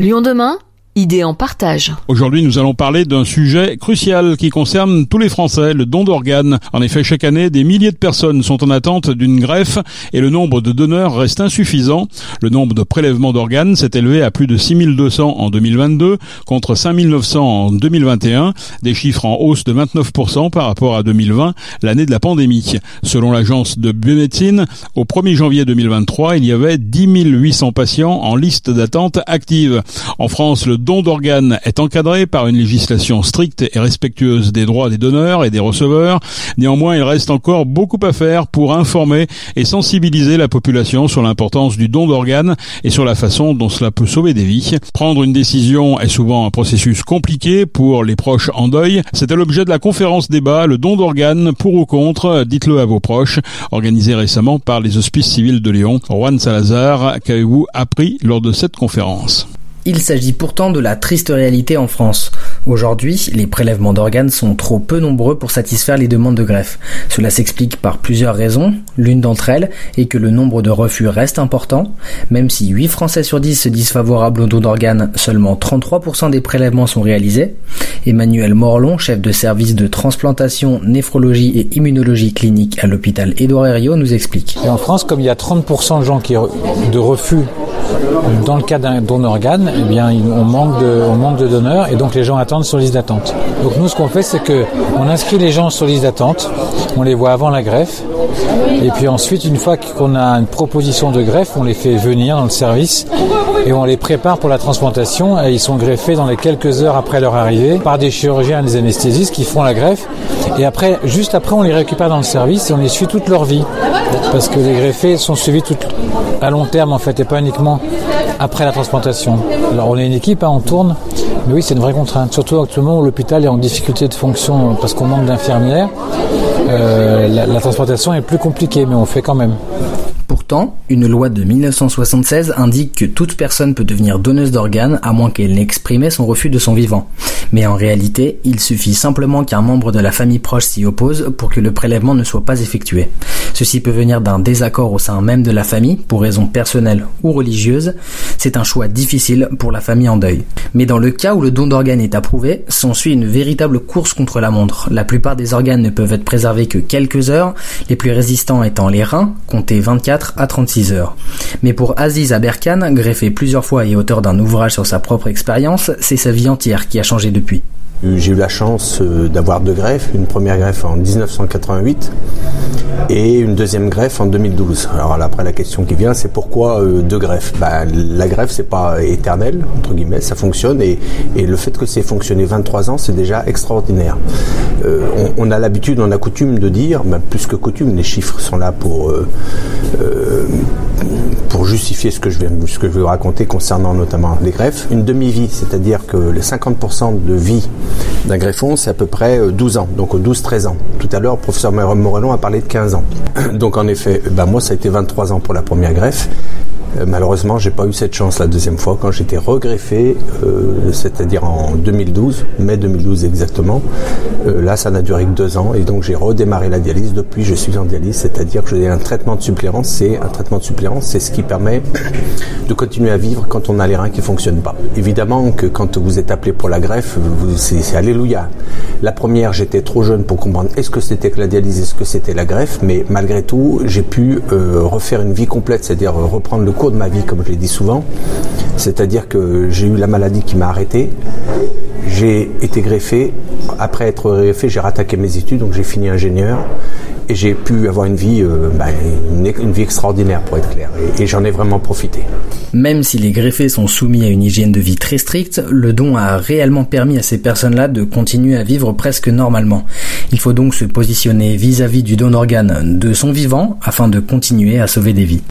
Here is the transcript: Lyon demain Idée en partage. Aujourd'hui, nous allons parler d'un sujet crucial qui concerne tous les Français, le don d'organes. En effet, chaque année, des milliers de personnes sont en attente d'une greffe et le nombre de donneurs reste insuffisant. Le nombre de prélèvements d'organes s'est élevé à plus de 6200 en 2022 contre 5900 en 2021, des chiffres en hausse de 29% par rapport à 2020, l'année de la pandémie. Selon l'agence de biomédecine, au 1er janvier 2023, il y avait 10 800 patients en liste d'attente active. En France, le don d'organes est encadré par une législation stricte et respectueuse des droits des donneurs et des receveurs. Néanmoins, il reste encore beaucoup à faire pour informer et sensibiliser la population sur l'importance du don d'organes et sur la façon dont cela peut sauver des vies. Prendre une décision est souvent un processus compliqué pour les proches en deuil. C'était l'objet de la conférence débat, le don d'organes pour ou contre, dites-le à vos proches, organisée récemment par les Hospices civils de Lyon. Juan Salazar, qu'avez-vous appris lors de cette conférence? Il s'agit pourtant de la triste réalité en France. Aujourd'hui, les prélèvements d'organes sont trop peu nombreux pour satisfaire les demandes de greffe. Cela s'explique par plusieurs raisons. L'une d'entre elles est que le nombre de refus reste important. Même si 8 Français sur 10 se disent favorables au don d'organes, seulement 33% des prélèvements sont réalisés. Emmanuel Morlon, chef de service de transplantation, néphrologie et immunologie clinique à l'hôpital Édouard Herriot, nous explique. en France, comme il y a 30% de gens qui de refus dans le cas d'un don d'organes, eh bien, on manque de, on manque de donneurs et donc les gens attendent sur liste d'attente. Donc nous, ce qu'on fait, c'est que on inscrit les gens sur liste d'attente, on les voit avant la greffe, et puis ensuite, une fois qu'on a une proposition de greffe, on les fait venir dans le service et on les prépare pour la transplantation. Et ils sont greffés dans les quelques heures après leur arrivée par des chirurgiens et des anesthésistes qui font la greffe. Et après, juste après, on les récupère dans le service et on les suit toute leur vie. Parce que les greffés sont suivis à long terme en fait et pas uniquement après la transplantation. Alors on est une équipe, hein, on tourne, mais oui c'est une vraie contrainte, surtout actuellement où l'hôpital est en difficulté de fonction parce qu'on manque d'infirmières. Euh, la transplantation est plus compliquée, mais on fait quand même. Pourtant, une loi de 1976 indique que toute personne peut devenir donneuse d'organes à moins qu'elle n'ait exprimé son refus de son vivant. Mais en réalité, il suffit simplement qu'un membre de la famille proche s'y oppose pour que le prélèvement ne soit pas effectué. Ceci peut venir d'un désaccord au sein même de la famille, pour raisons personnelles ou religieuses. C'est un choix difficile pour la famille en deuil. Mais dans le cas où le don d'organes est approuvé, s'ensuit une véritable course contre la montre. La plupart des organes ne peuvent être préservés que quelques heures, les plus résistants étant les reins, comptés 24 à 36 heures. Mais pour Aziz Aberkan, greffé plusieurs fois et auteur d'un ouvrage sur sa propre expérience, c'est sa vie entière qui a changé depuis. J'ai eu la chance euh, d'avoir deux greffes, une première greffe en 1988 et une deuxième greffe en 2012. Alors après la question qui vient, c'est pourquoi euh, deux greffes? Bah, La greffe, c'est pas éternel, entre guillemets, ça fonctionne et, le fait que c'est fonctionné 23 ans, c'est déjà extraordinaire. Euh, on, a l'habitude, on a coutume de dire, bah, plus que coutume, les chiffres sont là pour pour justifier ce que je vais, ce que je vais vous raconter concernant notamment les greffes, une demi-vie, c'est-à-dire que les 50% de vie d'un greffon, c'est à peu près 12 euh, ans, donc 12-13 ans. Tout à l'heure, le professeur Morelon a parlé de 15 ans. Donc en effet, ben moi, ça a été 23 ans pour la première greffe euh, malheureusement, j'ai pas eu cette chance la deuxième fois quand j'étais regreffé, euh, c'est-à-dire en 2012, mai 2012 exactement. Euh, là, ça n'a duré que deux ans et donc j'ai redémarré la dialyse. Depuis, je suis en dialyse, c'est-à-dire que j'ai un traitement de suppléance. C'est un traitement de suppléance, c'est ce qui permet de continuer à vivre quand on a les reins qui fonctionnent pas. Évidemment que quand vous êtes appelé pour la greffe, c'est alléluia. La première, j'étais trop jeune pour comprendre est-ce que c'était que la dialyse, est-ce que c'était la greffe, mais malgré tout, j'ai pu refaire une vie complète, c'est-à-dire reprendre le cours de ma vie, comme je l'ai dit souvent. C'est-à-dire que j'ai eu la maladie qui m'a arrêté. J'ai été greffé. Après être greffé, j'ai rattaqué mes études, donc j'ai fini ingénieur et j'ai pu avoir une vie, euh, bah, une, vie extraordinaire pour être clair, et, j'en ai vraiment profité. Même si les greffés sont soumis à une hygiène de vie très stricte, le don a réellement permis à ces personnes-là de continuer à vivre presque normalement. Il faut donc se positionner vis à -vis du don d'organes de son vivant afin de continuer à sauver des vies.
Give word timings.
Lyon 0.00 0.22
demain 0.22 0.58
Idée 0.96 1.24
en 1.24 1.34
partage. 1.34 1.92
Aujourd'hui, 2.06 2.44
nous 2.44 2.56
allons 2.56 2.72
parler 2.72 3.04
d'un 3.04 3.24
sujet 3.24 3.76
crucial 3.78 4.36
qui 4.36 4.50
concerne 4.50 5.08
tous 5.08 5.18
les 5.18 5.28
Français, 5.28 5.74
le 5.74 5.86
don 5.86 6.04
d'organes. 6.04 6.60
En 6.72 6.82
effet, 6.82 7.02
chaque 7.02 7.24
année, 7.24 7.50
des 7.50 7.64
milliers 7.64 7.90
de 7.90 7.96
personnes 7.96 8.44
sont 8.44 8.62
en 8.62 8.70
attente 8.70 9.10
d'une 9.10 9.40
greffe 9.40 9.78
et 10.12 10.20
le 10.20 10.30
nombre 10.30 10.60
de 10.60 10.70
donneurs 10.70 11.16
reste 11.16 11.40
insuffisant. 11.40 12.06
Le 12.40 12.48
nombre 12.48 12.76
de 12.76 12.84
prélèvements 12.84 13.32
d'organes 13.32 13.74
s'est 13.74 13.90
élevé 13.94 14.22
à 14.22 14.30
plus 14.30 14.46
de 14.46 14.56
6200 14.56 15.34
en 15.36 15.50
2022 15.50 16.18
contre 16.46 16.76
5900 16.76 17.40
en 17.40 17.72
2021, 17.72 18.54
des 18.84 18.94
chiffres 18.94 19.24
en 19.24 19.38
hausse 19.40 19.64
de 19.64 19.72
29% 19.72 20.50
par 20.50 20.66
rapport 20.66 20.94
à 20.94 21.02
2020, 21.02 21.54
l'année 21.82 22.06
de 22.06 22.12
la 22.12 22.20
pandémie. 22.20 22.74
Selon 23.02 23.32
l'agence 23.32 23.80
de 23.80 23.90
biomédecine, 23.90 24.66
au 24.94 25.02
1er 25.02 25.34
janvier 25.34 25.64
2023, 25.64 26.36
il 26.36 26.44
y 26.44 26.52
avait 26.52 26.78
10 26.78 27.06
800 27.24 27.72
patients 27.72 28.12
en 28.12 28.36
liste 28.36 28.70
d'attente 28.70 29.18
active. 29.26 29.82
En 30.20 30.28
France, 30.28 30.66
le 30.66 30.83
don 30.84 31.02
d'organes 31.02 31.58
est 31.64 31.80
encadré 31.80 32.26
par 32.26 32.46
une 32.46 32.56
législation 32.56 33.22
stricte 33.22 33.62
et 33.62 33.78
respectueuse 33.78 34.52
des 34.52 34.66
droits 34.66 34.90
des 34.90 34.98
donneurs 34.98 35.44
et 35.44 35.50
des 35.50 35.58
receveurs. 35.58 36.20
Néanmoins, 36.58 36.94
il 36.94 37.02
reste 37.02 37.30
encore 37.30 37.64
beaucoup 37.64 37.98
à 38.02 38.12
faire 38.12 38.46
pour 38.46 38.74
informer 38.74 39.26
et 39.56 39.64
sensibiliser 39.64 40.36
la 40.36 40.46
population 40.46 41.08
sur 41.08 41.22
l'importance 41.22 41.76
du 41.76 41.88
don 41.88 42.06
d'organes 42.06 42.54
et 42.84 42.90
sur 42.90 43.04
la 43.04 43.14
façon 43.14 43.54
dont 43.54 43.70
cela 43.70 43.90
peut 43.90 44.06
sauver 44.06 44.34
des 44.34 44.44
vies. 44.44 44.76
Prendre 44.92 45.22
une 45.24 45.32
décision 45.32 45.98
est 45.98 46.08
souvent 46.08 46.46
un 46.46 46.50
processus 46.50 47.02
compliqué 47.02 47.64
pour 47.64 48.04
les 48.04 48.16
proches 48.16 48.50
en 48.54 48.68
deuil. 48.68 49.02
C'était 49.14 49.36
l'objet 49.36 49.64
de 49.64 49.70
la 49.70 49.78
conférence 49.78 50.28
débat, 50.28 50.66
le 50.66 50.76
don 50.76 50.96
d'organes 50.96 51.52
pour 51.54 51.74
ou 51.74 51.86
contre, 51.86 52.44
dites-le 52.44 52.78
à 52.80 52.84
vos 52.84 53.00
proches, 53.00 53.40
organisée 53.72 54.14
récemment 54.14 54.58
par 54.58 54.80
les 54.80 54.98
Hospices 54.98 55.32
civils 55.32 55.62
de 55.62 55.70
Lyon. 55.70 55.98
Juan 56.10 56.38
Salazar, 56.38 57.16
qu'avez-vous 57.24 57.66
appris 57.72 58.18
lors 58.22 58.42
de 58.42 58.52
cette 58.52 58.76
conférence? 58.76 59.48
Il 59.86 60.00
s'agit 60.00 60.32
pourtant 60.32 60.70
de 60.70 60.80
la 60.80 60.96
triste 60.96 61.28
réalité 61.28 61.76
en 61.76 61.86
France. 61.86 62.32
Aujourd'hui, 62.66 63.30
les 63.34 63.46
prélèvements 63.46 63.92
d'organes 63.92 64.30
sont 64.30 64.54
trop 64.54 64.78
peu 64.78 64.98
nombreux 64.98 65.38
pour 65.38 65.50
satisfaire 65.50 65.98
les 65.98 66.08
demandes 66.08 66.36
de 66.36 66.42
greffe. 66.42 66.78
Cela 67.10 67.28
s'explique 67.28 67.76
par 67.76 67.98
plusieurs 67.98 68.34
raisons. 68.34 68.74
L'une 68.96 69.20
d'entre 69.20 69.50
elles 69.50 69.70
est 69.98 70.06
que 70.06 70.16
le 70.16 70.30
nombre 70.30 70.62
de 70.62 70.70
refus 70.70 71.08
reste 71.08 71.38
important. 71.38 71.92
Même 72.30 72.48
si 72.48 72.68
8 72.68 72.88
Français 72.88 73.22
sur 73.22 73.40
10 73.40 73.54
se 73.54 73.68
disent 73.68 73.90
favorables 73.90 74.40
au 74.40 74.46
don 74.46 74.60
d'organes, 74.60 75.10
seulement 75.16 75.54
33% 75.54 76.30
des 76.30 76.40
prélèvements 76.40 76.86
sont 76.86 77.02
réalisés. 77.02 77.54
Emmanuel 78.06 78.54
Morlon, 78.54 78.98
chef 78.98 79.20
de 79.20 79.32
service 79.32 79.74
de 79.74 79.86
transplantation, 79.86 80.80
néphrologie 80.84 81.58
et 81.58 81.76
immunologie 81.76 82.32
clinique 82.32 82.78
à 82.82 82.86
l'hôpital 82.86 83.34
Édouard 83.38 83.66
Herriot, 83.66 83.96
nous 83.96 84.12
explique. 84.12 84.58
en 84.68 84.76
France, 84.76 85.04
comme 85.04 85.20
il 85.20 85.26
y 85.26 85.30
a 85.30 85.34
30% 85.34 86.00
de 86.00 86.04
gens 86.04 86.20
qui 86.20 86.34
de 86.34 86.98
refus 86.98 87.44
dans 88.44 88.56
le 88.56 88.62
cas 88.62 88.78
d'un 88.78 89.00
don 89.00 89.18
d'organes, 89.18 89.70
eh 89.76 89.82
bien, 89.82 90.10
on 90.10 90.44
manque 90.44 90.80
de, 90.80 91.02
on 91.08 91.16
manque 91.16 91.38
de 91.38 91.46
donneurs 91.46 91.90
et 91.90 91.96
donc 91.96 92.14
les 92.14 92.24
gens 92.24 92.36
attendent 92.36 92.64
sur 92.64 92.78
liste 92.78 92.94
d'attente. 92.94 93.34
Donc 93.62 93.76
nous, 93.78 93.88
ce 93.88 93.96
qu'on 93.96 94.08
fait, 94.08 94.22
c'est 94.22 94.42
que 94.42 94.64
on 94.98 95.08
inscrit 95.08 95.38
les 95.38 95.52
gens 95.52 95.70
sur 95.70 95.86
liste 95.86 96.02
d'attente, 96.02 96.50
on 96.96 97.02
les 97.02 97.14
voit 97.14 97.32
avant 97.32 97.50
la 97.50 97.62
greffe, 97.62 98.02
et 98.82 98.90
puis 98.90 99.08
ensuite, 99.08 99.44
une 99.44 99.56
fois 99.56 99.76
qu'on 99.76 100.14
a 100.14 100.38
une 100.38 100.46
proposition 100.46 101.10
de 101.10 101.22
greffe, 101.22 101.52
on 101.56 101.62
les 101.62 101.74
fait 101.74 101.96
venir 101.96 102.36
dans 102.36 102.44
le 102.44 102.50
service 102.50 103.06
et 103.66 103.72
on 103.72 103.84
les 103.84 103.96
prépare 103.96 104.38
pour 104.38 104.48
la 104.48 104.58
transplantation. 104.58 105.42
Et 105.42 105.52
ils 105.52 105.60
sont 105.60 105.76
greffés 105.76 106.14
dans 106.14 106.26
les 106.26 106.36
quelques 106.36 106.82
heures 106.82 106.96
après 106.96 107.20
leur 107.20 107.34
arrivée 107.34 107.78
par 107.78 107.98
des 107.98 108.10
chirurgiens 108.10 108.60
et 108.60 108.64
des 108.64 108.76
anesthésistes 108.76 109.34
qui 109.34 109.44
font 109.44 109.62
la 109.62 109.74
greffe. 109.74 110.06
Et 110.58 110.64
après, 110.64 110.98
juste 111.04 111.34
après, 111.34 111.54
on 111.54 111.62
les 111.62 111.72
récupère 111.72 112.08
dans 112.08 112.18
le 112.18 112.22
service 112.22 112.70
et 112.70 112.74
on 112.74 112.78
les 112.78 112.88
suit 112.88 113.06
toute 113.06 113.28
leur 113.28 113.44
vie. 113.44 113.64
Parce 114.32 114.48
que 114.48 114.58
les 114.58 114.74
greffés 114.74 115.16
sont 115.16 115.34
suivis 115.34 115.62
à 116.40 116.50
long 116.50 116.66
terme 116.66 116.92
en 116.92 116.98
fait 116.98 117.18
et 117.20 117.24
pas 117.24 117.38
uniquement 117.38 117.80
après 118.38 118.64
la 118.64 118.72
transplantation. 118.72 119.38
Alors 119.72 119.88
on 119.88 119.96
est 119.96 120.06
une 120.06 120.12
équipe, 120.12 120.42
hein, 120.42 120.50
on 120.52 120.60
tourne, 120.60 120.94
mais 121.46 121.54
oui 121.54 121.62
c'est 121.62 121.74
une 121.74 121.80
vraie 121.80 121.92
contrainte, 121.92 122.32
surtout 122.32 122.60
actuellement 122.60 122.98
où 122.98 123.04
l'hôpital 123.04 123.44
est 123.44 123.48
en 123.48 123.58
difficulté 123.58 124.08
de 124.08 124.14
fonction 124.14 124.74
parce 124.80 124.94
qu'on 124.94 125.06
manque 125.06 125.26
d'infirmières. 125.26 125.88
Euh, 126.68 127.28
la 127.28 127.60
transplantation 127.60 128.14
est 128.14 128.22
plus 128.22 128.38
compliquée, 128.38 128.86
mais 128.86 128.94
on 128.94 129.04
fait 129.04 129.22
quand 129.22 129.34
même. 129.34 129.54
Pourtant, 130.46 130.76
une 130.90 131.06
loi 131.06 131.30
de 131.30 131.42
1976 131.42 132.52
indique 132.58 132.94
que 132.96 133.06
toute 133.06 133.34
personne 133.34 133.74
peut 133.74 133.82
devenir 133.82 134.18
donneuse 134.18 134.50
d'organes 134.50 135.00
à 135.02 135.14
moins 135.14 135.30
qu'elle 135.30 135.54
n'ait 135.54 135.62
exprimé 135.62 136.10
son 136.10 136.26
refus 136.26 136.50
de 136.50 136.58
son 136.58 136.74
vivant. 136.74 137.08
Mais 137.50 137.64
en 137.64 137.76
réalité, 137.76 138.40
il 138.44 138.60
suffit 138.60 138.92
simplement 138.92 139.44
qu'un 139.44 139.62
membre 139.62 139.90
de 139.90 140.00
la 140.00 140.12
famille 140.12 140.40
proche 140.40 140.66
s'y 140.66 140.84
oppose 140.84 141.32
pour 141.38 141.48
que 141.48 141.60
le 141.60 141.72
prélèvement 141.72 142.14
ne 142.14 142.24
soit 142.24 142.44
pas 142.44 142.60
effectué. 142.60 143.08
Ceci 143.54 143.80
peut 143.80 143.90
venir 143.90 144.20
d'un 144.20 144.38
désaccord 144.38 144.92
au 144.92 144.98
sein 144.98 145.22
même 145.22 145.42
de 145.42 145.50
la 145.50 145.64
famille, 145.64 145.96
pour 145.96 146.20
raisons 146.20 146.46
personnelles 146.46 147.06
ou 147.22 147.32
religieuses. 147.32 147.94
C'est 148.36 148.58
un 148.58 148.64
choix 148.64 148.88
difficile 148.88 149.48
pour 149.58 149.72
la 149.72 149.80
famille 149.80 150.10
en 150.10 150.18
deuil. 150.18 150.42
Mais 150.74 150.84
dans 150.84 150.98
le 150.98 151.10
cas 151.10 151.34
où 151.34 151.40
le 151.40 151.52
don 151.52 151.68
d'organes 151.68 152.00
est 152.00 152.14
approuvé, 152.14 152.64
s'ensuit 152.68 153.12
une 153.12 153.26
véritable 153.26 153.80
course 153.80 154.12
contre 154.12 154.40
la 154.40 154.50
montre. 154.50 154.88
La 154.90 155.04
plupart 155.04 155.36
des 155.36 155.54
organes 155.54 155.82
ne 155.82 155.90
peuvent 155.90 156.12
être 156.12 156.24
préservés 156.24 156.66
que 156.66 156.78
quelques 156.78 157.30
heures, 157.30 157.54
les 157.88 157.96
plus 157.96 158.10
résistants 158.10 158.62
étant 158.62 158.88
les 158.88 159.04
reins, 159.04 159.34
comptés 159.46 159.80
24 159.80 160.33
à 160.36 160.46
36 160.46 160.92
heures. 160.92 161.16
Mais 161.62 161.72
pour 161.72 161.94
Aziz 161.98 162.32
Aberkan, 162.32 162.92
greffé 162.92 163.30
plusieurs 163.30 163.64
fois 163.64 163.84
et 163.84 163.96
auteur 163.96 164.22
d'un 164.22 164.38
ouvrage 164.38 164.72
sur 164.72 164.86
sa 164.86 164.98
propre 164.98 165.28
expérience, 165.28 165.90
c'est 166.00 166.16
sa 166.16 166.30
vie 166.30 166.48
entière 166.48 166.88
qui 166.88 166.98
a 166.98 167.02
changé 167.02 167.30
depuis. 167.30 167.62
J'ai 168.02 168.32
eu 168.32 168.36
la 168.36 168.48
chance 168.48 169.00
euh, 169.00 169.28
d'avoir 169.28 169.60
deux 169.60 169.72
greffes, 169.72 170.10
une 170.14 170.26
première 170.26 170.58
greffe 170.58 170.84
en 170.84 170.96
1988 170.96 172.10
et 173.08 173.38
une 173.38 173.54
deuxième 173.54 173.88
greffe 173.88 174.20
en 174.20 174.26
2012. 174.26 174.88
Alors 174.94 175.12
après 175.20 175.44
la 175.44 175.52
question 175.52 175.84
qui 175.84 175.94
vient, 175.94 176.14
c'est 176.14 176.32
pourquoi 176.32 176.80
euh, 176.80 177.02
deux 177.02 177.18
greffes? 177.18 177.52
Bah, 177.58 177.84
La 177.84 178.28
greffe, 178.28 178.50
c'est 178.50 178.68
pas 178.68 179.02
éternel, 179.02 179.64
entre 179.76 179.94
guillemets, 179.94 180.20
ça 180.20 180.34
fonctionne 180.34 180.80
et, 180.82 180.98
le 181.36 181.56
fait 181.56 181.76
que 181.76 181.86
c'est 181.86 182.02
fonctionné 182.02 182.44
23 182.44 182.90
ans, 182.90 182.98
c'est 182.98 183.14
déjà 183.14 183.44
extraordinaire. 183.46 184.16
Euh, 184.84 185.06
on, 185.36 185.50
a 185.50 185.58
l'habitude, 185.58 186.00
on 186.00 186.10
a 186.10 186.18
coutume 186.18 186.58
de 186.58 186.68
dire, 186.68 187.04
bah, 187.04 187.20
plus 187.30 187.46
que 187.46 187.56
coutume, 187.56 187.94
les 187.94 188.02
chiffres 188.02 188.40
sont 188.40 188.56
là 188.56 188.72
pour 188.72 189.12
pour 189.94 191.33
justifier 191.84 192.10
ce 192.10 192.18
que 192.18 192.30
je 192.30 192.38
vais, 192.38 192.48
ce 192.66 192.78
que 192.78 192.86
je 192.86 192.92
vais 192.92 193.00
vous 193.00 193.06
raconter 193.06 193.44
concernant 193.44 193.92
notamment 193.92 194.38
les 194.40 194.52
greffes, 194.52 194.86
une 194.90 195.04
demi-vie, 195.04 195.48
c'est-à-dire 195.50 196.06
que 196.06 196.16
les 196.16 196.40
50% 196.40 197.22
de 197.22 197.34
vie 197.34 197.68
d'un 198.24 198.38
greffon, 198.38 198.74
c'est 198.76 198.88
à 198.88 198.94
peu 198.94 199.04
près 199.04 199.38
12 199.52 199.76
euh, 199.76 199.80
ans, 199.80 199.88
donc 199.94 200.14
12-13 200.14 200.66
ans. 200.66 200.76
Tout 200.98 201.10
à 201.12 201.20
l'heure, 201.20 201.34
le 201.34 201.40
professeur 201.42 201.72
Morelon 201.72 202.32
a 202.32 202.38
parlé 202.38 202.60
de 202.60 202.66
15 202.66 202.94
ans. 202.94 203.04
Donc 203.52 203.76
en 203.76 203.86
effet, 203.86 204.22
ben 204.30 204.46
moi, 204.46 204.62
ça 204.62 204.72
a 204.72 204.76
été 204.76 204.88
23 204.88 205.32
ans 205.32 205.40
pour 205.40 205.52
la 205.52 205.60
première 205.60 205.92
greffe 205.92 206.30
euh, 206.96 207.04
malheureusement, 207.06 207.58
j'ai 207.58 207.70
pas 207.70 207.86
eu 207.86 207.92
cette 207.92 208.14
chance 208.14 208.38
la 208.38 208.46
deuxième 208.46 208.78
fois 208.78 208.96
quand 209.00 209.10
j'étais 209.10 209.36
regreffé, 209.36 210.16
euh, 210.44 210.92
c'est-à-dire 210.92 211.44
en 211.44 211.74
2012, 211.74 212.46
mai 212.60 212.76
2012 212.76 213.24
exactement. 213.24 213.82
Euh, 214.46 214.62
là, 214.62 214.76
ça 214.76 214.90
n'a 214.90 215.02
duré 215.02 215.24
que 215.24 215.30
deux 215.30 215.56
ans 215.56 215.74
et 215.74 215.80
donc 215.80 216.02
j'ai 216.02 216.14
redémarré 216.14 216.68
la 216.68 216.78
dialyse. 216.78 217.12
Depuis, 217.12 217.42
je 217.44 217.54
suis 217.54 217.76
en 217.78 217.84
dialyse, 217.84 218.16
c'est-à-dire 218.16 218.62
que 218.62 218.76
j'ai 218.76 218.88
un 218.88 218.98
traitement 218.98 219.34
de 219.34 219.42
suppléance. 219.42 219.88
C'est 219.88 220.18
un 220.18 220.28
traitement 220.28 220.58
de 220.58 220.62
suppléance, 220.62 221.04
c'est 221.06 221.20
ce 221.20 221.30
qui 221.30 221.42
permet 221.42 221.82
de 222.68 222.74
continuer 222.74 223.10
à 223.10 223.16
vivre 223.16 223.46
quand 223.48 223.68
on 223.68 223.80
a 223.80 223.86
les 223.86 223.96
reins 223.96 224.10
qui 224.10 224.20
fonctionnent 224.20 224.62
pas. 224.62 224.74
Évidemment 224.96 225.50
que 225.50 225.66
quand 225.66 225.98
vous 225.98 226.18
êtes 226.18 226.30
appelé 226.30 226.52
pour 226.52 226.68
la 226.68 226.78
greffe, 226.80 227.18
c'est 227.56 227.96
alléluia. 227.96 228.48
La 229.02 229.12
première, 229.12 229.52
j'étais 229.52 229.82
trop 229.82 230.02
jeune 230.02 230.24
pour 230.24 230.38
comprendre 230.38 230.70
est-ce 230.76 230.90
que 230.90 231.00
c'était 231.00 231.30
que 231.30 231.40
la 231.40 231.46
dialyse, 231.46 231.80
est-ce 231.80 231.94
que 231.94 232.04
c'était 232.04 232.34
la 232.34 232.44
greffe, 232.44 232.78
mais 232.82 233.04
malgré 233.10 233.42
tout, 233.42 233.80
j'ai 233.84 234.02
pu 234.02 234.40
refaire 234.50 235.22
une 235.22 235.32
vie 235.32 235.46
complète, 235.46 235.84
c'est-à-dire 235.84 236.14
reprendre 236.14 236.64
le 236.64 236.72
cours 236.72 236.83
de 236.90 236.96
ma 236.96 237.08
vie, 237.08 237.22
comme 237.24 237.42
je 237.44 237.50
l'ai 237.50 237.56
dit 237.56 237.68
souvent. 237.68 238.04
C'est-à-dire 238.76 239.28
que 239.28 239.68
j'ai 239.70 239.86
eu 239.86 239.96
la 239.96 240.06
maladie 240.06 240.42
qui 240.42 240.56
m'a 240.56 240.68
arrêté. 240.68 241.10
J'ai 242.08 242.50
été 242.60 242.80
greffé. 242.80 243.32
Après 243.78 244.06
être 244.08 244.36
greffé, 244.36 244.68
j'ai 244.68 244.80
rattaqué 244.80 245.16
mes 245.16 245.36
études, 245.36 245.60
donc 245.60 245.72
j'ai 245.72 245.84
fini 245.84 246.08
ingénieur 246.08 246.58
et 247.28 247.34
j'ai 247.34 247.54
pu 247.54 247.88
avoir 247.88 248.06
une 248.06 248.16
vie, 248.16 248.42
euh, 248.42 248.68
bah, 248.78 248.86
une, 249.32 249.72
vie 249.72 249.82
extraordinaire 249.82 250.40
pour 250.42 250.58
être 250.58 250.70
clair, 250.70 250.90
et, 251.18 251.26
j'en 251.26 251.44
ai 251.44 251.50
vraiment 251.50 251.78
profité. 251.78 252.20
Même 252.72 253.02
si 253.02 253.18
les 253.18 253.30
greffés 253.30 253.68
sont 253.68 253.86
soumis 253.86 254.24
à 254.24 254.28
une 254.28 254.42
hygiène 254.42 254.72
de 254.72 254.80
vie 254.80 254.96
très 254.96 255.18
stricte, 255.18 255.62
le 255.70 255.92
don 255.92 256.16
a 256.16 256.36
réellement 256.36 256.84
permis 256.84 257.18
à 257.18 257.22
ces 257.22 257.38
personnes-là 257.38 257.88
de 257.88 258.02
continuer 258.02 258.56
à 258.56 258.64
vivre 258.64 258.92
presque 258.92 259.28
normalement. 259.28 259.84
Il 260.32 260.38
faut 260.38 260.52
donc 260.52 260.74
se 260.74 260.84
positionner 260.84 261.56
vis 261.56 261.82
à 261.82 261.88
-vis 261.88 262.02
du 262.02 262.16
don 262.16 262.30
d'organes 262.30 262.98
de 262.98 263.12
son 263.12 263.32
vivant 263.32 263.78
afin 263.82 264.08
de 264.08 264.20
continuer 264.20 264.80
à 264.80 264.86
sauver 264.86 265.12
des 265.12 265.24
vies. 265.24 265.42